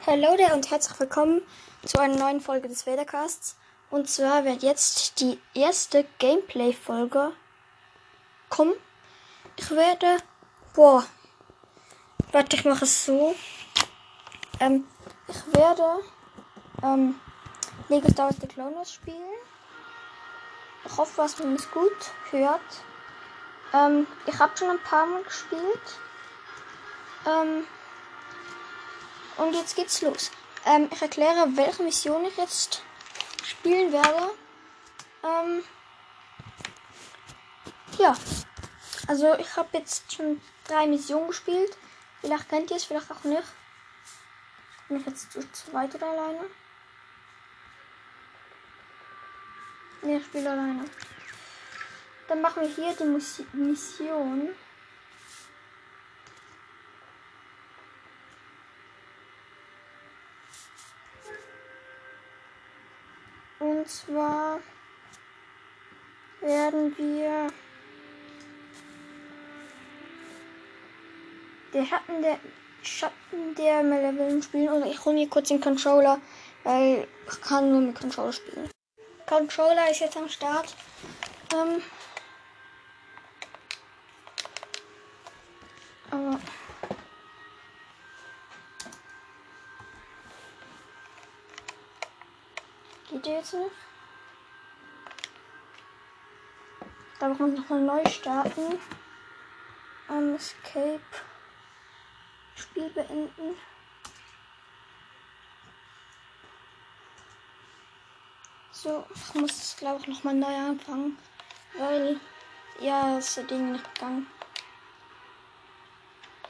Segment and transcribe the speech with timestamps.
[0.00, 1.42] Hallo there und herzlich willkommen
[1.84, 3.56] zu einer neuen Folge des Vadercasts.
[3.90, 7.32] Und zwar wird jetzt die erste Gameplay-Folge
[8.48, 8.72] kommen.
[9.56, 10.16] Ich werde.
[10.74, 11.04] Boah.
[12.32, 13.36] Warte, ich mache es so.
[14.60, 14.86] Ähm,
[15.28, 16.00] ich werde
[16.82, 17.20] ähm,
[17.90, 19.36] Lego Star Wars The Clone Wars spielen.
[20.86, 22.60] Ich hoffe, dass man es gut hört.
[23.74, 25.98] Ähm, ich habe schon ein paar Mal gespielt.
[27.26, 27.66] Ähm,
[29.42, 30.30] und jetzt geht's los.
[30.64, 32.82] Ähm, ich erkläre, welche Mission ich jetzt
[33.42, 34.30] spielen werde.
[35.24, 35.64] Ähm,
[37.98, 38.14] ja.
[39.08, 41.76] Also ich habe jetzt schon drei Missionen gespielt.
[42.20, 43.42] Vielleicht kennt ihr es, vielleicht auch nicht.
[44.88, 46.44] Bin ich jetzt zu zweit oder alleine?
[50.02, 50.84] Ne, ich spiele alleine.
[52.28, 54.54] Dann machen wir hier die Mus Mission.
[63.82, 64.60] Und zwar
[66.40, 67.48] werden wir
[71.72, 72.38] der Schatten der
[72.84, 74.68] Schatten der Malevolent spielen.
[74.68, 76.20] Oder ich hole mir kurz den Controller,
[76.62, 78.70] weil ich kann nur mit Controller spielen.
[79.26, 80.76] Controller ist jetzt am Start.
[81.52, 81.82] Ähm,
[86.08, 86.38] aber
[93.22, 93.70] geht jetzt nicht?
[97.18, 98.80] Da muss man nochmal neu starten.
[100.08, 101.00] Um, Escape.
[102.56, 103.56] Spiel beenden.
[108.72, 111.16] So, ich muss es glaube ich nochmal neu anfangen.
[111.78, 112.20] Weil,
[112.80, 114.26] ja, ist der Ding nicht gegangen.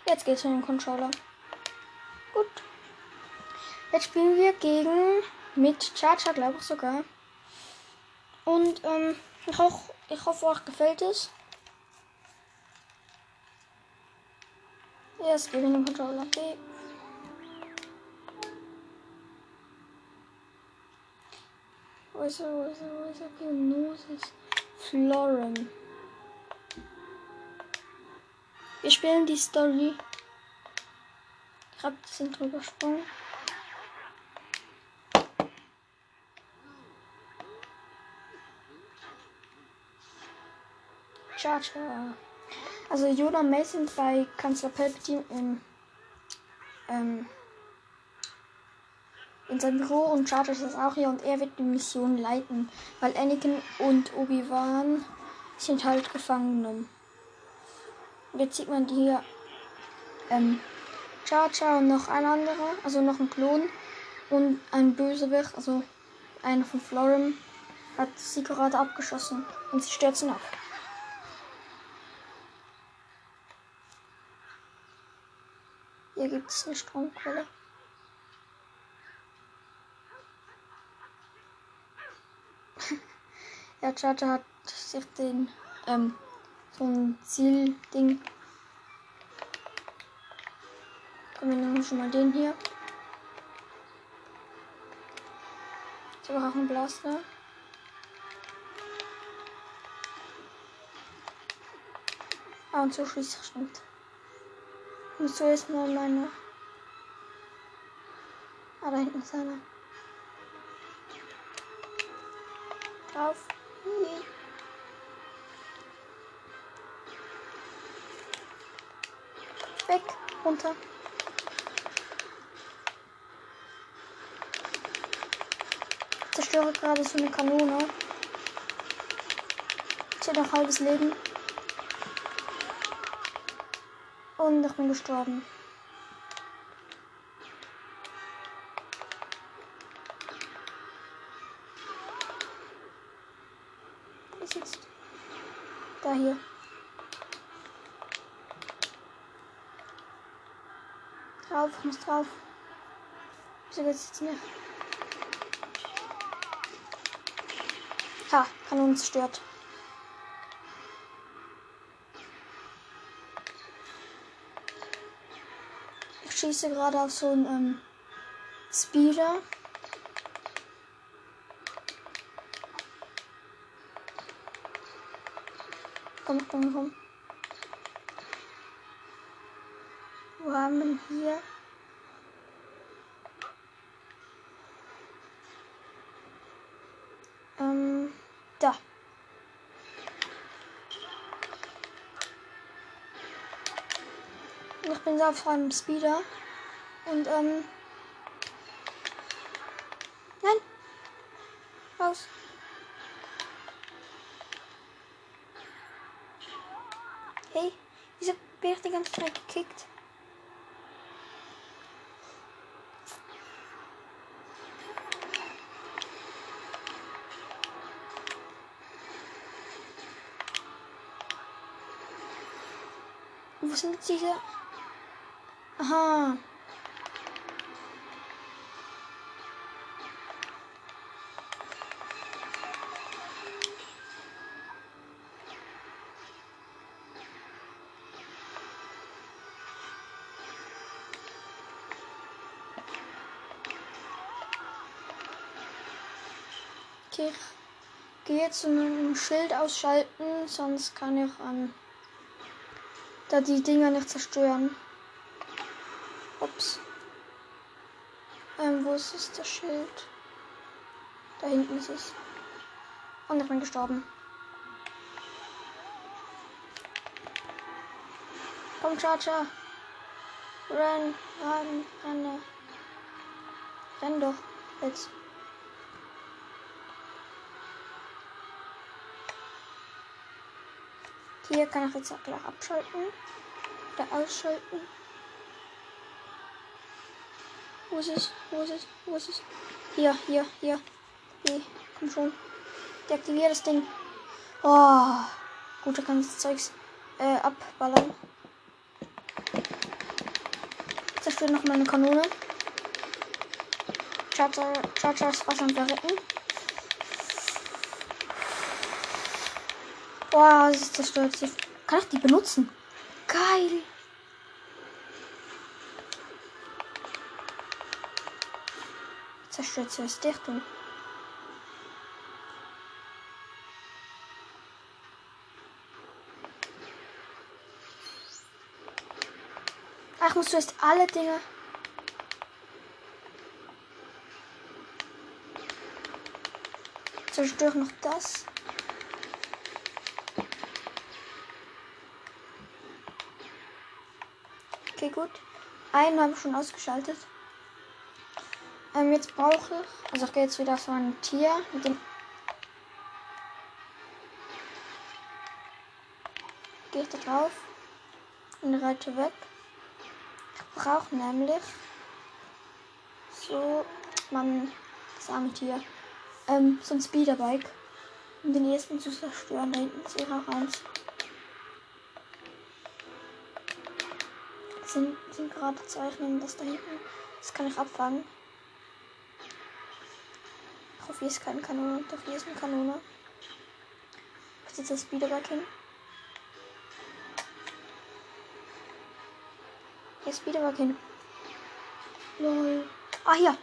[0.06, 1.10] Jetzt geht's in den Controller.
[2.32, 2.46] Gut.
[3.92, 5.22] Jetzt spielen wir gegen
[5.54, 7.04] mit Charger, glaube ich sogar.
[8.44, 11.30] Und ähm, ich, hoff, ich hoffe, euch gefällt es.
[15.18, 16.22] Ja, es geht in den Controller.
[16.22, 16.56] Okay.
[22.12, 23.46] Wo ist er, wo ist er, wo ist er?
[23.46, 24.32] Hypnosis.
[24.78, 25.68] Floren.
[28.82, 29.94] Wir spielen die Story.
[31.76, 33.04] Ich hab das Intro übersprungen.
[41.42, 42.14] Charger.
[42.88, 45.60] Also Yoda sind bei Kanzler Palpatine im,
[46.88, 47.26] ähm,
[49.48, 52.68] in seinem Büro und Charger ist auch hier und er wird die Mission leiten,
[53.00, 55.04] weil Anakin und Obi-Wan
[55.58, 56.88] sind halt gefangen genommen.
[58.34, 59.24] Jetzt sieht man hier
[60.30, 60.60] ähm,
[61.24, 63.68] Charger und noch ein anderer, also noch ein Klon
[64.30, 65.82] und ein Bösewicht, also
[66.44, 67.36] einer von Florim,
[67.98, 70.40] hat sie gerade abgeschossen und sie stürzen ab.
[76.14, 77.46] Hier gibt es eine Stromquelle.
[83.80, 85.48] ja, Charger hat sich den,
[85.86, 86.14] ähm,
[86.76, 88.20] so ein Zielding.
[91.38, 92.54] Komm, wir nehmen schon mal den hier.
[96.22, 97.20] Ich habe auch einen Blaster.
[102.70, 103.82] Ah, und so schließt es stimmt.
[105.22, 106.28] Muss zuerst mal meine.
[108.80, 109.58] Ah, da hinten ist einer.
[113.12, 113.36] Drauf.
[119.86, 120.02] Weg.
[120.44, 120.74] Runter.
[126.24, 127.78] Ich zerstöre gerade so eine Kanone.
[130.20, 131.12] Ich hätte noch halbes Leben.
[134.42, 135.44] Und ich bin gestorben.
[144.40, 144.80] Ist jetzt
[146.02, 146.36] da hier.
[151.48, 152.26] Drauf, muss drauf.
[153.68, 154.40] Wieso geht's jetzt nicht?
[158.32, 159.40] Ha, Kanonen zerstört.
[166.42, 167.80] Schieße gerade auf so einen ähm,
[168.72, 169.36] Speeder.
[176.24, 176.94] Komm, komm, komm.
[180.40, 181.38] Wo haben wir hier?
[195.12, 196.22] Bin so auf einem Speeder.
[197.04, 197.64] Und, ähm.
[200.42, 200.56] Nein!
[202.00, 202.26] Raus!
[207.52, 207.72] Hey,
[208.18, 208.32] wieso
[208.62, 209.84] bin ich die ganze Zeit gekickt?
[223.60, 224.34] Wo sind jetzt diese?
[225.82, 226.36] Aha.
[247.10, 250.06] Okay, ich gehe jetzt zu einem Schild ausschalten,
[250.46, 251.74] sonst kann ich an
[253.30, 254.76] da die Dinger nicht zerstören.
[258.84, 260.06] Wo ist es, das Schild?
[261.40, 262.12] Da hinten ist es.
[263.28, 264.02] Und ich bin gestorben.
[268.80, 269.46] Komm, Charger.
[270.68, 272.38] Renn, renn, renne.
[274.00, 274.34] Renn doch.
[274.80, 275.10] Jetzt.
[281.48, 283.04] Hier kann ich jetzt auch gleich abschalten.
[283.94, 284.80] Oder ausschalten.
[287.92, 288.30] Wo ist es?
[288.50, 288.86] Wo ist es?
[289.04, 289.42] Wo ist es?
[289.94, 290.80] Hier, hier, hier.
[291.46, 291.60] Hier,
[291.98, 292.32] komm schon.
[293.06, 293.82] Deaktiviere das Ding.
[294.62, 295.16] Oh.
[295.84, 296.72] Gut, da kann das Zeugs
[297.18, 298.14] äh, abballern.
[301.20, 302.22] Zerstört noch meine Kanone.
[304.34, 306.16] Charger, Charger ist fast am Verrecken.
[310.30, 311.34] Boah, sie ist zerstört.
[311.86, 312.70] Kann ich die benutzen?
[313.26, 313.82] Geil.
[319.62, 320.60] Zerstört als Dichtung.
[330.18, 331.38] Ach, musst du erst alle Dinge.
[337.30, 338.44] Zerstöre noch das.
[344.92, 345.30] Okay, gut.
[345.92, 347.16] Einen habe ich schon ausgeschaltet.
[348.94, 350.12] Ähm, jetzt brauche ich.
[350.12, 351.98] Also ich gehe jetzt wieder so ein Tier mit dem.
[356.90, 357.52] Gehe ich da drauf
[358.60, 359.32] und reite weg.
[360.54, 361.62] Ich brauche nämlich
[363.30, 363.84] so
[364.30, 364.70] man
[365.16, 365.82] das arme Tier.
[366.48, 367.68] Ähm, so ein Speederbike.
[368.42, 369.72] Um den ersten zu zerstören.
[369.72, 370.82] Da hinten ist auch eins.
[374.92, 377.00] sind, sind gerade Zeichnen, das da hinten.
[377.38, 378.24] Das kann ich abfangen.
[381.02, 382.04] Ich hoffe, hier ist keine Kanone.
[382.08, 383.00] Doch, hier ist eine Kanone.
[384.68, 385.62] Ich setze das Speederbike hin.
[390.22, 390.96] Hier ist Speederbike hin.
[392.38, 392.88] Lol.
[393.24, 393.56] Ah, hier.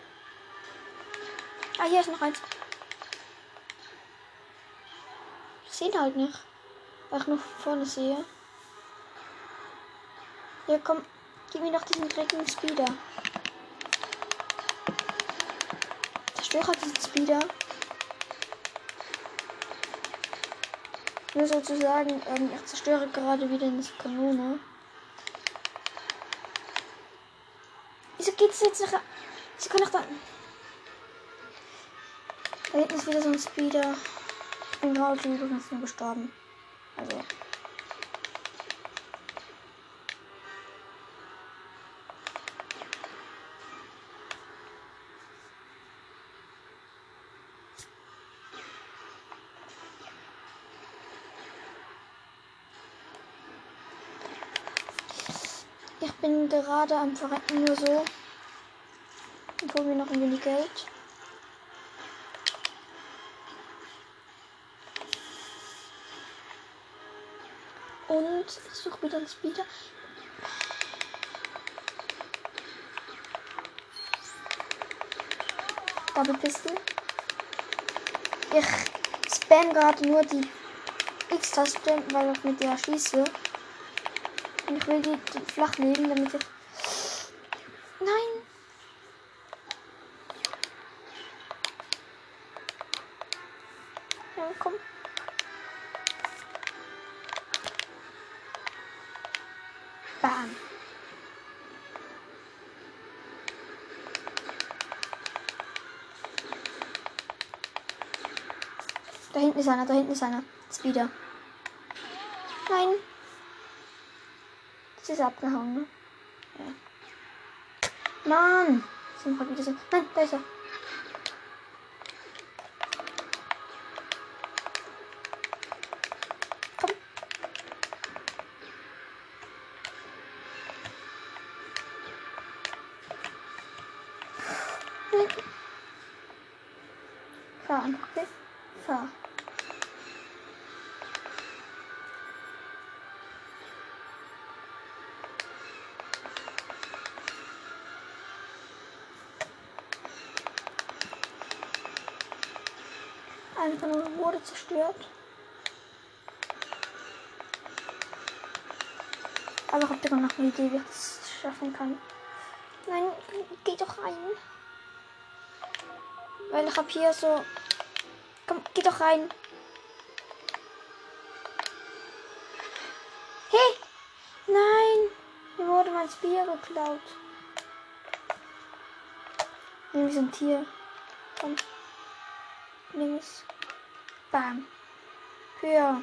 [1.78, 2.42] Ah, hier ist noch eins.
[5.66, 6.40] Ich sehe halt nicht.
[7.10, 8.26] Weil ich nur vorne sehe.
[10.68, 11.06] Ja, komm.
[11.52, 12.86] Gib mir doch diesen dreckigen Speeder.
[16.50, 17.40] Zerstöre diesen Speeder.
[21.36, 24.60] Nur sozusagen, ähm, ich zerstöre gerade wieder eine Kanone.
[28.18, 29.00] Wieso geht es jetzt nach.
[29.58, 30.04] Sie können doch da.
[32.72, 33.96] Da hinten ist wieder so ein Speeder.
[34.72, 36.34] Ich bin gerade übrigens gestorben.
[56.02, 58.06] Ich bin gerade am Verrecken nur so.
[59.62, 60.86] Und hol mir noch ein wenig Geld.
[68.08, 69.66] Und ich suche wieder einen Speeder.
[76.16, 76.76] Double Pistol.
[78.54, 80.50] Ich spam gerade nur die
[81.30, 83.26] X-Taste, weil ich mit der schieße.
[84.70, 86.42] Und ich will die flach legen, damit ich.
[88.00, 88.46] Nein!
[94.38, 94.74] Ja, komm.
[100.22, 100.56] Bam.
[109.34, 110.44] Da hinten ist einer, da hinten ist einer.
[110.72, 111.10] Speeder.
[112.70, 112.96] Nein.
[115.10, 115.86] Das ist abgehauen, ne?
[116.60, 118.30] Ja.
[118.30, 118.84] Mann!
[119.24, 119.74] Sind gerade wieder so.
[119.92, 120.40] Nein, da ist er.
[153.70, 154.96] Eine von uns wurde zerstört.
[159.72, 162.02] Aber habt ihr noch eine Idee, wie ich das schaffen kann?
[162.88, 163.12] Nein,
[163.64, 164.18] geh doch rein.
[166.50, 167.46] Weil ich hab hier so.
[168.48, 169.30] Komm, geh doch rein.
[173.52, 173.78] Hey!
[174.48, 175.12] Nein!
[175.58, 177.02] Mir wurde mein Spear geklaut.
[179.94, 180.66] Nimm so ein Tier.
[181.40, 181.56] Komm.
[182.94, 183.44] Nimm es.
[184.32, 184.68] Bam.
[185.60, 186.02] Höher.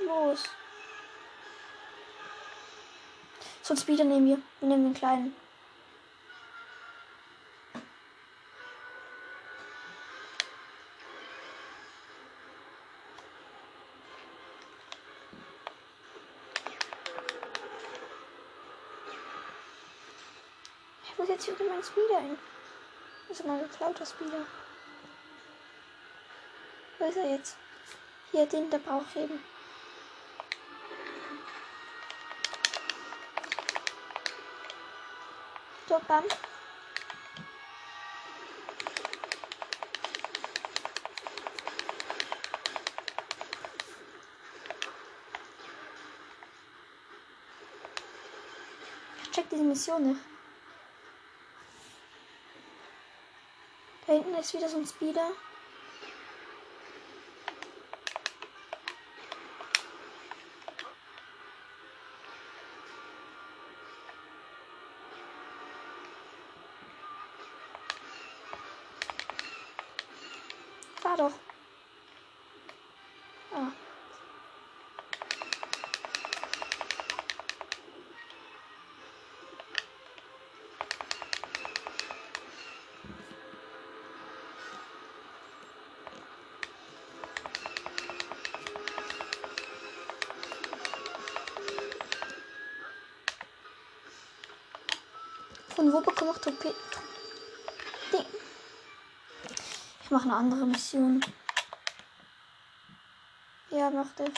[0.00, 0.42] Los.
[3.62, 4.38] So ein Speeder nehmen wir.
[4.60, 5.34] Wir nehmen den kleinen.
[21.04, 22.38] Ich muss jetzt wieder meinen Speeder hin.
[23.28, 24.44] Das ist mein geklauter Speeder.
[26.98, 27.56] Wo ist er jetzt?
[28.30, 29.42] Hier, den, der braucht ich eben.
[35.88, 36.24] So, bam.
[49.32, 50.20] Check diese Mission nicht.
[54.06, 55.32] Da hinten ist wieder so ein Speeder.
[95.94, 96.74] Wo bekomme ich Torpedo?
[100.02, 101.24] Ich mache eine andere Mission.
[103.70, 104.28] Ja, mach das.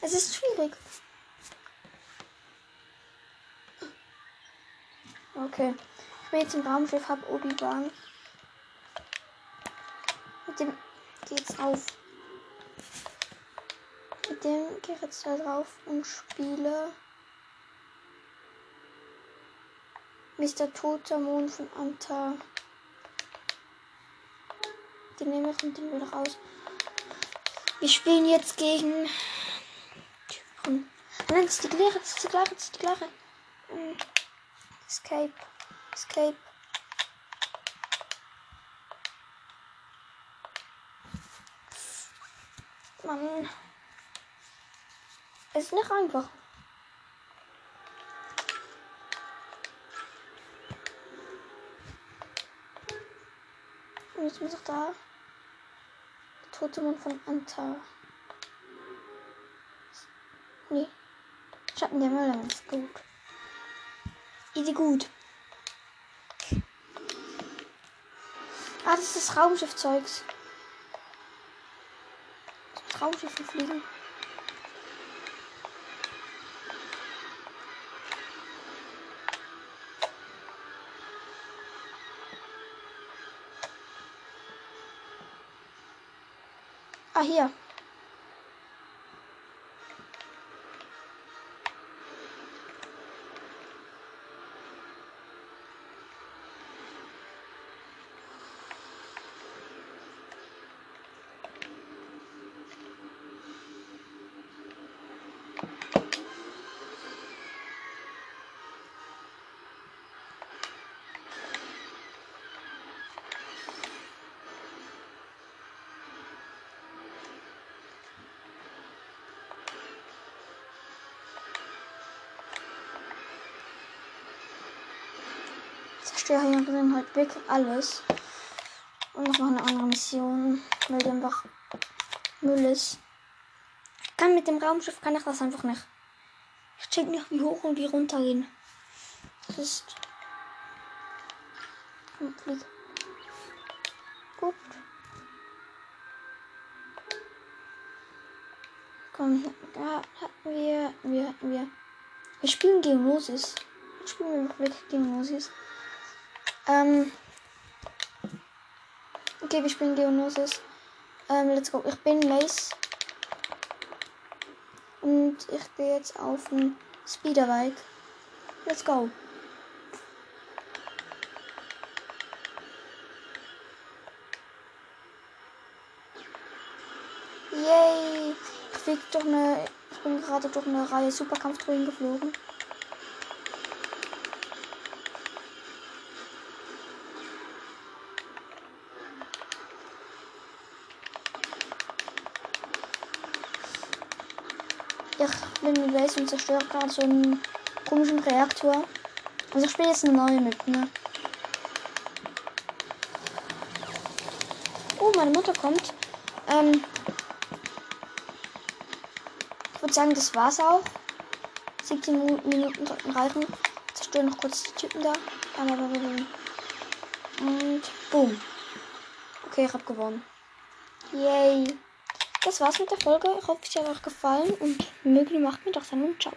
[0.00, 0.72] Es ist schwierig.
[5.34, 5.74] Okay.
[6.24, 7.90] Ich bin jetzt im Raumschiff, hab Obi-Wan.
[10.58, 10.78] Mit dem
[11.28, 11.86] geht's auf.
[14.28, 16.90] Mit dem gehe ich jetzt da drauf und spiele
[20.36, 20.72] Mr.
[20.72, 22.34] Totermond von Anta.
[25.20, 26.36] Den nehme ich und den ich raus.
[27.78, 29.08] Wir spielen jetzt gegen.
[30.64, 30.90] Nein,
[31.28, 33.08] das ist die gleiche, das ist die gleiche, das ist die gleiche.
[33.68, 33.96] Hm.
[34.88, 35.32] Escape.
[35.92, 36.47] Escape.
[43.08, 43.48] Mann.
[45.54, 46.28] Ist nicht einfach.
[54.14, 54.92] Und jetzt muss ich da.
[56.52, 57.76] Tote Mund von Anta.
[60.68, 60.86] Nee.
[61.78, 62.90] Schatten der Möller ist gut.
[64.54, 65.08] Easy gut.
[68.84, 70.24] Ah, das ist das Raumschiffzeugs.
[72.98, 73.80] Das Raumschiffe fliegen.
[87.14, 87.50] Ah, hier.
[126.28, 128.02] Zerstöre hier drin halt wirklich alles.
[129.14, 131.44] Und noch eine andere Mission, weil die einfach
[132.42, 132.98] Müll ist.
[134.04, 135.86] Ich kann mit dem Raumschiff kann ich das einfach nicht.
[136.80, 138.46] Ich check nicht, wie hoch und wie runter gehen.
[139.46, 139.96] Das ist.
[142.18, 142.58] Flieg.
[144.38, 144.54] Gut.
[149.16, 149.44] Komm,
[149.74, 151.68] da hatten wir, wir, wir.
[152.40, 153.54] Wir spielen Geonosis.
[154.00, 155.50] Jetzt spielen wir wirklich Geonosis.
[156.68, 157.10] Ähm.
[159.40, 160.60] Okay, wir spielen Geonosis.
[161.30, 161.82] Ähm, let's go.
[161.86, 162.70] Ich bin Mace.
[165.00, 167.76] Und ich gehe jetzt auf ein Speederbike.
[168.66, 169.08] Let's go.
[177.52, 178.34] Yay!
[178.74, 179.64] Ich durch eine.
[179.90, 182.32] Ich bin gerade durch eine Reihe Superkampfdrohnen geflogen.
[195.20, 197.42] Ich bin mit Base und zerstöre gerade so einen
[197.88, 198.84] komischen Reaktor.
[199.52, 200.88] Also ich spiele jetzt eine neue mit, ne?
[205.00, 205.92] Oh, meine Mutter kommt.
[206.46, 206.84] Ähm,
[209.74, 210.82] ich würde sagen, das war's auch.
[211.82, 213.44] 17 Minuten sollten reichen.
[213.94, 215.12] Zerstöre noch kurz die Typen da.
[217.40, 218.40] Und boom.
[219.46, 220.22] Okay, ich habe gewonnen.
[221.12, 221.76] Yay.
[222.48, 223.28] Das war's mit der Folge.
[223.38, 226.32] Ich hoffe, es hat euch gefallen und möge Macht mir doch sein und ciao.